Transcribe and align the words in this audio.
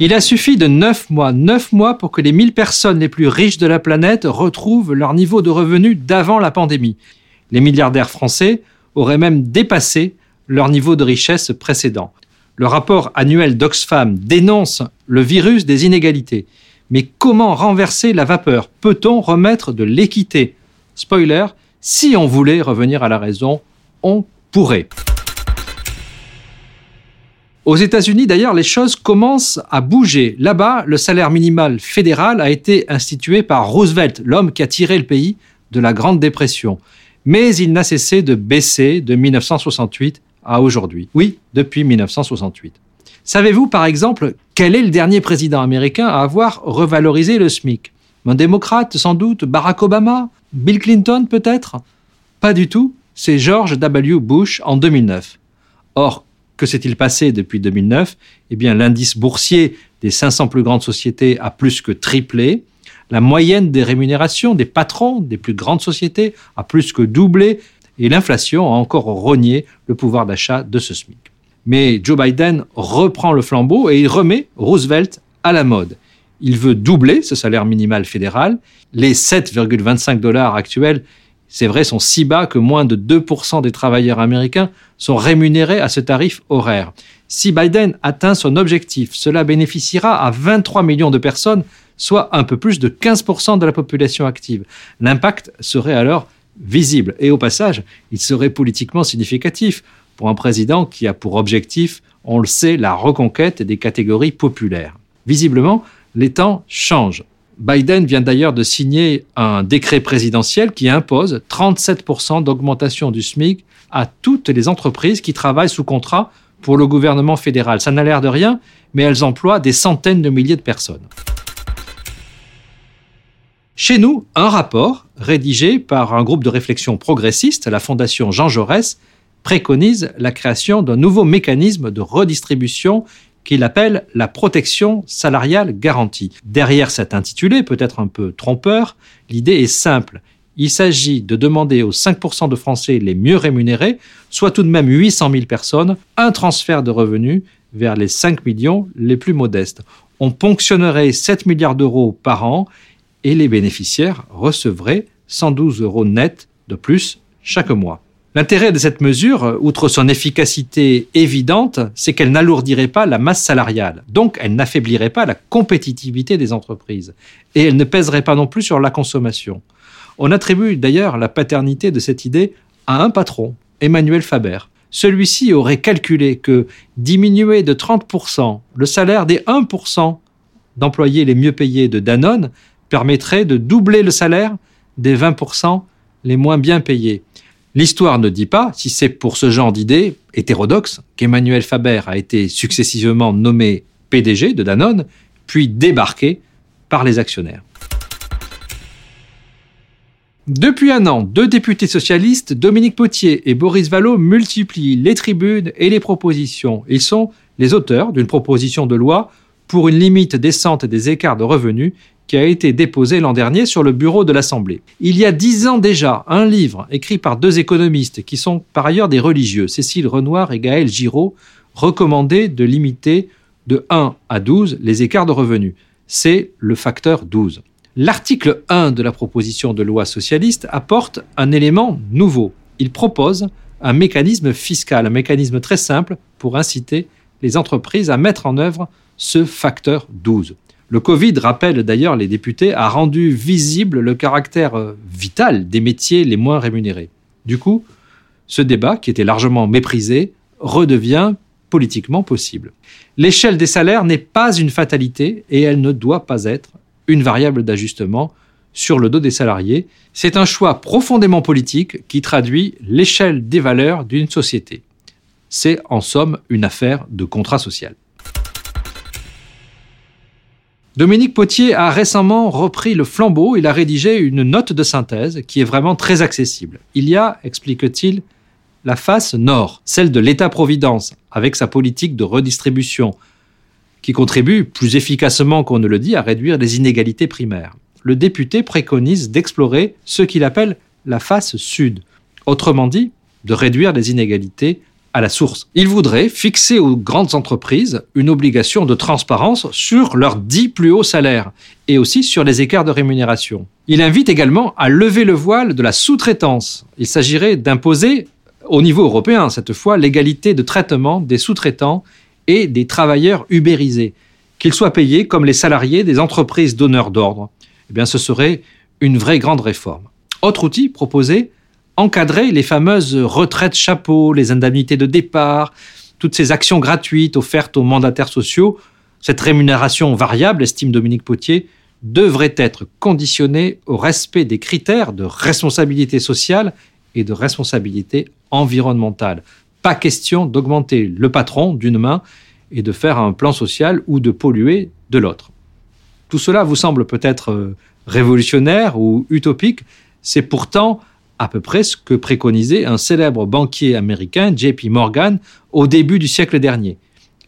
Il 0.00 0.12
a 0.12 0.20
suffi 0.20 0.56
de 0.56 0.66
9 0.66 1.08
mois, 1.10 1.32
9 1.32 1.72
mois 1.72 1.96
pour 1.96 2.10
que 2.10 2.20
les 2.20 2.32
1000 2.32 2.52
personnes 2.52 2.98
les 2.98 3.08
plus 3.08 3.28
riches 3.28 3.58
de 3.58 3.66
la 3.66 3.78
planète 3.78 4.24
retrouvent 4.24 4.92
leur 4.92 5.14
niveau 5.14 5.40
de 5.40 5.50
revenu 5.50 5.94
d'avant 5.94 6.38
la 6.38 6.50
pandémie. 6.50 6.96
Les 7.52 7.60
milliardaires 7.60 8.10
français 8.10 8.62
auraient 8.94 9.18
même 9.18 9.44
dépassé 9.44 10.14
leur 10.46 10.68
niveau 10.68 10.94
de 10.96 11.04
richesse 11.04 11.52
précédent. 11.58 12.12
Le 12.56 12.66
rapport 12.66 13.12
annuel 13.14 13.56
d'Oxfam 13.56 14.18
dénonce 14.18 14.82
le 15.06 15.22
virus 15.22 15.64
des 15.64 15.86
inégalités. 15.86 16.46
Mais 16.90 17.08
comment 17.18 17.54
renverser 17.54 18.12
la 18.12 18.24
vapeur? 18.24 18.68
Peut-on 18.68 19.20
remettre 19.20 19.72
de 19.72 19.84
l'équité? 19.84 20.54
Spoiler, 20.94 21.46
si 21.80 22.14
on 22.16 22.26
voulait 22.26 22.60
revenir 22.60 23.02
à 23.02 23.08
la 23.08 23.18
raison, 23.18 23.60
on 24.02 24.24
pourrait. 24.52 24.88
Aux 27.64 27.76
États-Unis, 27.76 28.26
d'ailleurs, 28.26 28.52
les 28.52 28.62
choses 28.62 28.94
commencent 28.94 29.58
à 29.70 29.80
bouger. 29.80 30.36
Là-bas, 30.38 30.84
le 30.86 30.98
salaire 30.98 31.30
minimal 31.30 31.80
fédéral 31.80 32.42
a 32.42 32.50
été 32.50 32.84
institué 32.90 33.42
par 33.42 33.68
Roosevelt, 33.68 34.20
l'homme 34.22 34.52
qui 34.52 34.62
a 34.62 34.66
tiré 34.66 34.98
le 34.98 35.04
pays 35.04 35.36
de 35.70 35.80
la 35.80 35.94
Grande 35.94 36.20
Dépression. 36.20 36.78
Mais 37.24 37.56
il 37.56 37.72
n'a 37.72 37.82
cessé 37.82 38.20
de 38.20 38.34
baisser 38.34 39.00
de 39.00 39.14
1968 39.14 40.20
à 40.44 40.60
aujourd'hui. 40.60 41.08
Oui, 41.14 41.38
depuis 41.54 41.84
1968. 41.84 42.74
Savez-vous, 43.24 43.66
par 43.66 43.86
exemple, 43.86 44.34
quel 44.54 44.76
est 44.76 44.82
le 44.82 44.90
dernier 44.90 45.22
président 45.22 45.62
américain 45.62 46.06
à 46.06 46.20
avoir 46.20 46.60
revalorisé 46.64 47.38
le 47.38 47.48
SMIC? 47.48 47.92
Un 48.26 48.34
démocrate, 48.34 48.98
sans 48.98 49.14
doute? 49.14 49.46
Barack 49.46 49.82
Obama? 49.82 50.28
Bill 50.52 50.78
Clinton, 50.78 51.24
peut-être? 51.24 51.76
Pas 52.40 52.52
du 52.52 52.68
tout. 52.68 52.94
C'est 53.14 53.38
George 53.38 53.78
W. 53.78 54.20
Bush 54.20 54.60
en 54.66 54.76
2009. 54.76 55.38
Or, 55.94 56.24
que 56.56 56.66
s'est-il 56.66 56.96
passé 56.96 57.32
depuis 57.32 57.60
2009 57.60 58.16
Eh 58.50 58.56
bien, 58.56 58.74
l'indice 58.74 59.16
boursier 59.16 59.76
des 60.00 60.10
500 60.10 60.48
plus 60.48 60.62
grandes 60.62 60.82
sociétés 60.82 61.38
a 61.40 61.50
plus 61.50 61.80
que 61.80 61.92
triplé. 61.92 62.64
La 63.10 63.20
moyenne 63.20 63.70
des 63.70 63.82
rémunérations 63.82 64.54
des 64.54 64.64
patrons 64.64 65.20
des 65.20 65.36
plus 65.36 65.54
grandes 65.54 65.80
sociétés 65.80 66.34
a 66.56 66.64
plus 66.64 66.92
que 66.92 67.02
doublé 67.02 67.60
et 67.98 68.08
l'inflation 68.08 68.66
a 68.66 68.76
encore 68.76 69.04
rogné 69.04 69.66
le 69.86 69.94
pouvoir 69.94 70.26
d'achat 70.26 70.62
de 70.62 70.78
ce 70.78 70.94
SMIC. 70.94 71.18
Mais 71.66 72.00
Joe 72.02 72.18
Biden 72.18 72.64
reprend 72.74 73.32
le 73.32 73.42
flambeau 73.42 73.88
et 73.90 74.00
il 74.00 74.08
remet 74.08 74.48
Roosevelt 74.56 75.20
à 75.42 75.52
la 75.52 75.64
mode. 75.64 75.96
Il 76.40 76.58
veut 76.58 76.74
doubler 76.74 77.22
ce 77.22 77.34
salaire 77.34 77.64
minimal 77.64 78.04
fédéral. 78.04 78.58
Les 78.92 79.14
7,25 79.14 80.20
dollars 80.20 80.56
actuels 80.56 81.04
c'est 81.48 81.66
vrai, 81.66 81.84
sont 81.84 81.98
si 81.98 82.24
bas 82.24 82.46
que 82.46 82.58
moins 82.58 82.84
de 82.84 82.96
2% 82.96 83.62
des 83.62 83.70
travailleurs 83.70 84.18
américains 84.18 84.70
sont 84.98 85.16
rémunérés 85.16 85.80
à 85.80 85.88
ce 85.88 86.00
tarif 86.00 86.42
horaire. 86.48 86.92
Si 87.28 87.52
Biden 87.52 87.96
atteint 88.02 88.34
son 88.34 88.56
objectif, 88.56 89.10
cela 89.14 89.44
bénéficiera 89.44 90.24
à 90.24 90.30
23 90.30 90.82
millions 90.82 91.10
de 91.10 91.18
personnes, 91.18 91.64
soit 91.96 92.28
un 92.36 92.44
peu 92.44 92.56
plus 92.56 92.78
de 92.78 92.88
15% 92.88 93.58
de 93.58 93.66
la 93.66 93.72
population 93.72 94.26
active. 94.26 94.64
L'impact 95.00 95.52
serait 95.60 95.94
alors 95.94 96.28
visible 96.60 97.14
et 97.18 97.30
au 97.30 97.38
passage, 97.38 97.82
il 98.12 98.20
serait 98.20 98.50
politiquement 98.50 99.04
significatif 99.04 99.82
pour 100.16 100.28
un 100.28 100.34
président 100.34 100.86
qui 100.86 101.06
a 101.06 101.14
pour 101.14 101.34
objectif, 101.34 102.02
on 102.24 102.38
le 102.38 102.46
sait, 102.46 102.76
la 102.76 102.94
reconquête 102.94 103.62
des 103.62 103.76
catégories 103.76 104.32
populaires. 104.32 104.96
Visiblement, 105.26 105.84
les 106.14 106.32
temps 106.32 106.64
changent. 106.68 107.24
Biden 107.58 108.06
vient 108.06 108.20
d'ailleurs 108.20 108.52
de 108.52 108.62
signer 108.62 109.26
un 109.36 109.62
décret 109.62 110.00
présidentiel 110.00 110.72
qui 110.72 110.88
impose 110.88 111.42
37% 111.48 112.42
d'augmentation 112.42 113.10
du 113.10 113.22
SMIC 113.22 113.64
à 113.90 114.06
toutes 114.06 114.48
les 114.48 114.68
entreprises 114.68 115.20
qui 115.20 115.32
travaillent 115.32 115.68
sous 115.68 115.84
contrat 115.84 116.32
pour 116.62 116.76
le 116.76 116.86
gouvernement 116.86 117.36
fédéral. 117.36 117.80
Ça 117.80 117.90
n'a 117.90 118.02
l'air 118.02 118.20
de 118.20 118.28
rien, 118.28 118.60
mais 118.92 119.02
elles 119.02 119.22
emploient 119.22 119.60
des 119.60 119.72
centaines 119.72 120.22
de 120.22 120.30
milliers 120.30 120.56
de 120.56 120.62
personnes. 120.62 121.02
Chez 123.76 123.98
nous, 123.98 124.24
un 124.34 124.48
rapport 124.48 125.06
rédigé 125.16 125.78
par 125.78 126.14
un 126.14 126.22
groupe 126.22 126.44
de 126.44 126.48
réflexion 126.48 126.96
progressiste, 126.96 127.66
la 127.66 127.80
Fondation 127.80 128.30
Jean 128.30 128.48
Jaurès, 128.48 128.98
préconise 129.42 130.12
la 130.16 130.32
création 130.32 130.82
d'un 130.82 130.96
nouveau 130.96 131.24
mécanisme 131.24 131.90
de 131.90 132.00
redistribution 132.00 133.04
qu'il 133.44 133.62
appelle 133.62 134.06
la 134.14 134.28
protection 134.28 135.04
salariale 135.06 135.78
garantie. 135.78 136.32
Derrière 136.44 136.90
cet 136.90 137.14
intitulé, 137.14 137.62
peut-être 137.62 138.00
un 138.00 138.06
peu 138.06 138.32
trompeur, 138.32 138.96
l'idée 139.30 139.60
est 139.62 139.66
simple. 139.66 140.20
Il 140.56 140.70
s'agit 140.70 141.20
de 141.20 141.36
demander 141.36 141.82
aux 141.82 141.90
5% 141.90 142.48
de 142.48 142.56
Français 142.56 142.98
les 142.98 143.14
mieux 143.14 143.36
rémunérés, 143.36 143.98
soit 144.30 144.50
tout 144.50 144.62
de 144.62 144.68
même 144.68 144.88
800 144.88 145.30
000 145.30 145.46
personnes, 145.46 145.96
un 146.16 146.32
transfert 146.32 146.82
de 146.82 146.90
revenus 146.90 147.42
vers 147.72 147.96
les 147.96 148.08
5 148.08 148.46
millions 148.46 148.88
les 148.94 149.16
plus 149.16 149.32
modestes. 149.32 149.82
On 150.20 150.30
ponctionnerait 150.30 151.12
7 151.12 151.46
milliards 151.46 151.74
d'euros 151.74 152.16
par 152.22 152.44
an 152.44 152.68
et 153.24 153.34
les 153.34 153.48
bénéficiaires 153.48 154.26
recevraient 154.30 155.06
112 155.26 155.82
euros 155.82 156.04
net 156.04 156.48
de 156.68 156.76
plus 156.76 157.20
chaque 157.42 157.70
mois. 157.70 158.03
L'intérêt 158.36 158.72
de 158.72 158.78
cette 158.78 159.00
mesure, 159.00 159.58
outre 159.60 159.86
son 159.86 160.08
efficacité 160.08 161.06
évidente, 161.14 161.78
c'est 161.94 162.14
qu'elle 162.14 162.32
n'alourdirait 162.32 162.88
pas 162.88 163.06
la 163.06 163.18
masse 163.18 163.40
salariale. 163.40 164.02
Donc, 164.08 164.38
elle 164.40 164.56
n'affaiblirait 164.56 165.10
pas 165.10 165.24
la 165.24 165.36
compétitivité 165.36 166.36
des 166.36 166.52
entreprises. 166.52 167.14
Et 167.54 167.62
elle 167.62 167.76
ne 167.76 167.84
pèserait 167.84 168.22
pas 168.22 168.34
non 168.34 168.48
plus 168.48 168.62
sur 168.62 168.80
la 168.80 168.90
consommation. 168.90 169.62
On 170.18 170.32
attribue 170.32 170.76
d'ailleurs 170.76 171.16
la 171.16 171.28
paternité 171.28 171.92
de 171.92 172.00
cette 172.00 172.24
idée 172.24 172.54
à 172.88 173.04
un 173.04 173.10
patron, 173.10 173.54
Emmanuel 173.80 174.22
Faber. 174.22 174.58
Celui-ci 174.90 175.52
aurait 175.52 175.80
calculé 175.80 176.36
que 176.36 176.66
diminuer 176.96 177.62
de 177.62 177.72
30% 177.72 178.60
le 178.74 178.86
salaire 178.86 179.26
des 179.26 179.38
1% 179.46 180.18
d'employés 180.76 181.24
les 181.24 181.36
mieux 181.36 181.52
payés 181.52 181.86
de 181.86 182.00
Danone 182.00 182.50
permettrait 182.88 183.44
de 183.44 183.56
doubler 183.56 184.02
le 184.02 184.10
salaire 184.10 184.56
des 184.98 185.16
20% 185.16 185.82
les 186.24 186.36
moins 186.36 186.58
bien 186.58 186.80
payés. 186.80 187.22
L'histoire 187.76 188.20
ne 188.20 188.28
dit 188.28 188.46
pas 188.46 188.70
si 188.72 188.88
c'est 188.88 189.08
pour 189.08 189.36
ce 189.36 189.50
genre 189.50 189.72
d'idée 189.72 190.14
hétérodoxe 190.32 191.00
qu'Emmanuel 191.16 191.62
Faber 191.62 192.02
a 192.06 192.16
été 192.16 192.46
successivement 192.46 193.32
nommé 193.32 193.82
PDG 194.10 194.54
de 194.54 194.62
Danone, 194.62 195.06
puis 195.48 195.66
débarqué 195.66 196.40
par 196.88 197.02
les 197.02 197.18
actionnaires. 197.18 197.62
Depuis 200.46 200.92
un 200.92 201.06
an, 201.06 201.22
deux 201.22 201.48
députés 201.48 201.86
socialistes, 201.86 202.52
Dominique 202.52 202.94
Potier 202.94 203.48
et 203.50 203.54
Boris 203.54 203.88
Vallot, 203.88 204.18
multiplient 204.18 204.96
les 204.96 205.14
tribunes 205.14 205.72
et 205.76 205.90
les 205.90 206.00
propositions. 206.00 206.84
Ils 206.88 207.00
sont 207.00 207.30
les 207.58 207.74
auteurs 207.74 208.12
d'une 208.12 208.26
proposition 208.26 208.86
de 208.86 208.94
loi 208.94 209.32
pour 209.66 209.88
une 209.88 209.98
limite 209.98 210.36
décente 210.36 210.84
des 210.84 211.08
écarts 211.08 211.36
de 211.36 211.44
revenus 211.44 211.94
qui 212.26 212.36
a 212.36 212.44
été 212.44 212.72
déposé 212.72 213.20
l'an 213.20 213.32
dernier 213.32 213.66
sur 213.66 213.82
le 213.82 213.92
bureau 213.92 214.24
de 214.24 214.32
l'Assemblée. 214.32 214.80
Il 215.00 215.16
y 215.16 215.24
a 215.24 215.32
dix 215.32 215.66
ans 215.66 215.78
déjà, 215.78 216.24
un 216.26 216.46
livre 216.46 216.86
écrit 216.90 217.18
par 217.18 217.36
deux 217.36 217.58
économistes 217.58 218.24
qui 218.24 218.36
sont 218.36 218.62
par 218.72 218.86
ailleurs 218.86 219.08
des 219.08 219.20
religieux, 219.20 219.68
Cécile 219.68 220.08
Renoir 220.08 220.52
et 220.52 220.60
Gaël 220.60 220.88
Giraud, 220.88 221.34
recommandait 221.74 222.48
de 222.48 222.64
limiter 222.64 223.28
de 223.66 223.84
1 223.90 224.14
à 224.28 224.40
12 224.40 224.78
les 224.80 225.02
écarts 225.02 225.26
de 225.26 225.32
revenus. 225.32 225.74
C'est 226.06 226.52
le 226.58 226.74
facteur 226.74 227.24
12. 227.24 227.62
L'article 227.96 228.62
1 228.68 228.92
de 228.92 229.02
la 229.02 229.12
proposition 229.12 229.72
de 229.74 229.82
loi 229.82 230.04
socialiste 230.04 230.66
apporte 230.70 231.20
un 231.36 231.52
élément 231.52 232.00
nouveau. 232.10 232.52
Il 232.78 232.90
propose 232.90 233.48
un 233.80 233.92
mécanisme 233.92 234.52
fiscal, 234.52 235.06
un 235.06 235.10
mécanisme 235.10 235.60
très 235.60 235.76
simple 235.76 236.16
pour 236.38 236.56
inciter 236.56 237.06
les 237.42 237.56
entreprises 237.56 238.10
à 238.10 238.16
mettre 238.16 238.46
en 238.46 238.56
œuvre 238.56 238.88
ce 239.16 239.44
facteur 239.44 240.08
12. 240.10 240.56
Le 240.88 241.00
Covid, 241.00 241.34
rappelle 241.38 241.82
d'ailleurs 241.82 242.16
les 242.16 242.28
députés, 242.28 242.74
a 242.74 242.88
rendu 242.88 243.30
visible 243.30 244.00
le 244.00 244.14
caractère 244.14 244.74
euh, 244.74 244.96
vital 245.10 245.68
des 245.68 245.80
métiers 245.80 246.24
les 246.24 246.36
moins 246.36 246.58
rémunérés. 246.58 247.08
Du 247.46 247.58
coup, 247.58 247.84
ce 248.46 248.62
débat, 248.62 248.96
qui 248.96 249.10
était 249.10 249.24
largement 249.24 249.66
méprisé, 249.66 250.32
redevient 250.60 251.34
politiquement 251.70 252.22
possible. 252.22 252.72
L'échelle 253.16 253.56
des 253.56 253.66
salaires 253.66 254.04
n'est 254.04 254.18
pas 254.18 254.56
une 254.56 254.70
fatalité 254.70 255.44
et 255.50 255.62
elle 255.62 255.80
ne 255.80 255.92
doit 255.92 256.26
pas 256.26 256.44
être 256.44 256.70
une 257.08 257.22
variable 257.22 257.64
d'ajustement 257.64 258.32
sur 258.72 258.98
le 258.98 259.08
dos 259.08 259.20
des 259.20 259.30
salariés. 259.30 259.86
C'est 260.12 260.36
un 260.36 260.44
choix 260.44 260.80
profondément 260.80 261.42
politique 261.42 262.06
qui 262.08 262.20
traduit 262.20 262.74
l'échelle 262.80 263.48
des 263.48 263.60
valeurs 263.60 264.04
d'une 264.04 264.28
société. 264.28 264.82
C'est 265.48 265.80
en 265.88 266.00
somme 266.00 266.38
une 266.48 266.64
affaire 266.64 267.06
de 267.10 267.24
contrat 267.24 267.58
social. 267.58 267.94
Dominique 270.96 271.34
Potier 271.34 271.74
a 271.74 271.90
récemment 271.90 272.50
repris 272.50 272.94
le 272.94 273.02
flambeau, 273.02 273.56
il 273.56 273.66
a 273.66 273.72
rédigé 273.72 274.16
une 274.16 274.44
note 274.44 274.72
de 274.72 274.82
synthèse 274.84 275.42
qui 275.48 275.60
est 275.60 275.64
vraiment 275.64 275.96
très 275.96 276.22
accessible. 276.22 276.78
Il 276.94 277.08
y 277.08 277.16
a, 277.16 277.40
explique-t-il, 277.42 278.22
la 278.84 278.94
face 278.94 279.34
nord, 279.34 279.82
celle 279.84 280.12
de 280.12 280.20
l'État-providence, 280.20 281.14
avec 281.32 281.56
sa 281.56 281.66
politique 281.66 282.14
de 282.14 282.22
redistribution, 282.22 283.16
qui 284.02 284.12
contribue 284.12 284.66
plus 284.66 284.94
efficacement 284.94 285.64
qu'on 285.64 285.80
ne 285.80 285.88
le 285.88 285.98
dit 285.98 286.14
à 286.14 286.22
réduire 286.22 286.58
les 286.58 286.76
inégalités 286.76 287.26
primaires. 287.26 287.74
Le 288.04 288.14
député 288.14 288.62
préconise 288.62 289.30
d'explorer 289.30 289.96
ce 290.04 290.22
qu'il 290.22 290.44
appelle 290.44 290.76
la 291.06 291.18
face 291.18 291.56
sud, 291.56 292.04
autrement 292.46 292.86
dit, 292.86 293.10
de 293.44 293.54
réduire 293.54 293.92
les 293.92 294.12
inégalités 294.12 294.80
à 295.14 295.20
la 295.20 295.28
source. 295.28 295.68
Il 295.74 295.86
voudrait 295.86 296.28
fixer 296.28 296.80
aux 296.80 296.96
grandes 296.96 297.34
entreprises 297.34 298.02
une 298.16 298.28
obligation 298.28 298.84
de 298.84 298.94
transparence 298.94 299.70
sur 299.70 300.16
leurs 300.16 300.36
dix 300.36 300.68
plus 300.68 300.90
hauts 300.90 301.04
salaires 301.04 301.52
et 301.86 301.98
aussi 301.98 302.24
sur 302.24 302.42
les 302.42 302.60
écarts 302.60 302.84
de 302.84 302.90
rémunération. 302.90 303.66
Il 303.86 304.02
invite 304.02 304.28
également 304.28 304.74
à 304.76 304.88
lever 304.88 305.24
le 305.24 305.32
voile 305.32 305.74
de 305.74 305.82
la 305.82 305.92
sous-traitance. 305.92 306.84
Il 306.98 307.06
s'agirait 307.06 307.56
d'imposer 307.56 308.26
au 308.66 308.82
niveau 308.82 309.04
européen, 309.04 309.50
cette 309.50 309.72
fois, 309.72 309.96
l'égalité 309.96 310.52
de 310.52 310.62
traitement 310.62 311.20
des 311.20 311.38
sous-traitants 311.38 312.02
et 312.46 312.66
des 312.66 312.86
travailleurs 312.86 313.46
ubérisés, 313.50 314.14
qu'ils 314.58 314.74
soient 314.74 314.92
payés 314.92 315.28
comme 315.28 315.44
les 315.44 315.52
salariés 315.52 316.02
des 316.02 316.18
entreprises 316.18 316.74
donneurs 316.74 317.10
d'ordre. 317.10 317.50
Eh 317.90 317.92
bien, 317.92 318.06
ce 318.06 318.18
serait 318.18 318.62
une 319.00 319.18
vraie 319.18 319.38
grande 319.38 319.60
réforme. 319.60 320.04
Autre 320.42 320.64
outil 320.64 320.88
proposé, 320.88 321.50
encadrer 321.96 322.50
les 322.50 322.62
fameuses 322.62 323.16
retraites 323.16 323.74
chapeaux, 323.74 324.32
les 324.32 324.50
indemnités 324.50 324.96
de 324.96 325.06
départ, 325.06 325.72
toutes 326.18 326.34
ces 326.34 326.52
actions 326.52 326.78
gratuites 326.78 327.36
offertes 327.36 327.76
aux 327.76 327.82
mandataires 327.82 328.28
sociaux, 328.28 328.78
cette 329.20 329.40
rémunération 329.40 330.14
variable, 330.14 330.62
estime 330.62 330.92
Dominique 330.92 331.22
Potier, 331.22 331.68
devrait 332.02 332.54
être 332.58 332.86
conditionnée 332.98 333.80
au 333.86 333.96
respect 333.96 334.44
des 334.44 334.58
critères 334.58 335.12
de 335.12 335.24
responsabilité 335.24 336.18
sociale 336.20 336.74
et 337.14 337.24
de 337.24 337.32
responsabilité 337.32 338.28
environnementale. 338.50 339.42
Pas 339.82 339.94
question 339.94 340.46
d'augmenter 340.46 341.06
le 341.06 341.30
patron 341.30 341.74
d'une 341.74 341.98
main 341.98 342.22
et 342.70 342.82
de 342.82 342.92
faire 342.92 343.18
un 343.18 343.32
plan 343.32 343.52
social 343.52 344.02
ou 344.06 344.20
de 344.20 344.30
polluer 344.30 344.90
de 345.10 345.18
l'autre. 345.18 345.50
Tout 346.28 346.38
cela 346.38 346.64
vous 346.64 346.76
semble 346.76 347.06
peut-être 347.06 347.52
euh, 347.52 347.76
révolutionnaire 348.06 348.98
ou 348.98 349.26
utopique, 349.30 349.80
c'est 350.20 350.42
pourtant 350.42 351.00
à 351.38 351.48
peu 351.48 351.60
près 351.60 351.82
ce 351.82 351.96
que 351.96 352.14
préconisait 352.14 352.84
un 352.84 352.98
célèbre 352.98 353.46
banquier 353.46 353.96
américain, 353.96 354.54
JP 354.54 354.84
Morgan, 354.84 355.38
au 355.72 355.86
début 355.86 356.18
du 356.18 356.28
siècle 356.28 356.58
dernier. 356.58 356.96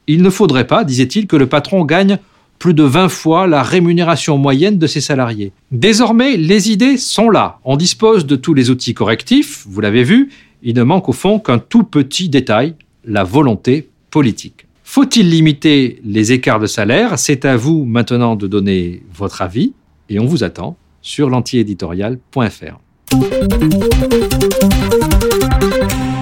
Il 0.06 0.22
ne 0.22 0.30
faudrait 0.30 0.66
pas, 0.66 0.84
disait-il, 0.84 1.26
que 1.26 1.36
le 1.36 1.46
patron 1.46 1.84
gagne 1.84 2.18
plus 2.58 2.74
de 2.74 2.82
20 2.82 3.08
fois 3.08 3.46
la 3.46 3.62
rémunération 3.62 4.38
moyenne 4.38 4.78
de 4.78 4.86
ses 4.86 5.00
salariés. 5.00 5.52
Désormais, 5.72 6.36
les 6.36 6.70
idées 6.70 6.96
sont 6.96 7.28
là. 7.28 7.58
On 7.64 7.76
dispose 7.76 8.26
de 8.26 8.36
tous 8.36 8.54
les 8.54 8.70
outils 8.70 8.94
correctifs, 8.94 9.64
vous 9.68 9.80
l'avez 9.80 10.04
vu, 10.04 10.30
il 10.62 10.74
ne 10.74 10.82
manque 10.82 11.08
au 11.08 11.12
fond 11.12 11.38
qu'un 11.38 11.58
tout 11.58 11.84
petit 11.84 12.28
détail, 12.28 12.74
la 13.04 13.24
volonté 13.24 13.88
politique. 14.10 14.66
Faut-il 14.84 15.28
limiter 15.28 16.00
les 16.04 16.32
écarts 16.32 16.60
de 16.60 16.66
salaire? 16.66 17.18
C'est 17.18 17.44
à 17.44 17.56
vous 17.56 17.84
maintenant 17.84 18.36
de 18.36 18.46
donner 18.46 19.02
votre 19.12 19.42
avis 19.42 19.72
et 20.08 20.18
on 20.18 20.26
vous 20.26 20.44
attend 20.44 20.76
sur 21.02 21.28
l'antiéditorial.fr. 21.28 22.85
Thank 23.08 23.42
you. 26.00 26.15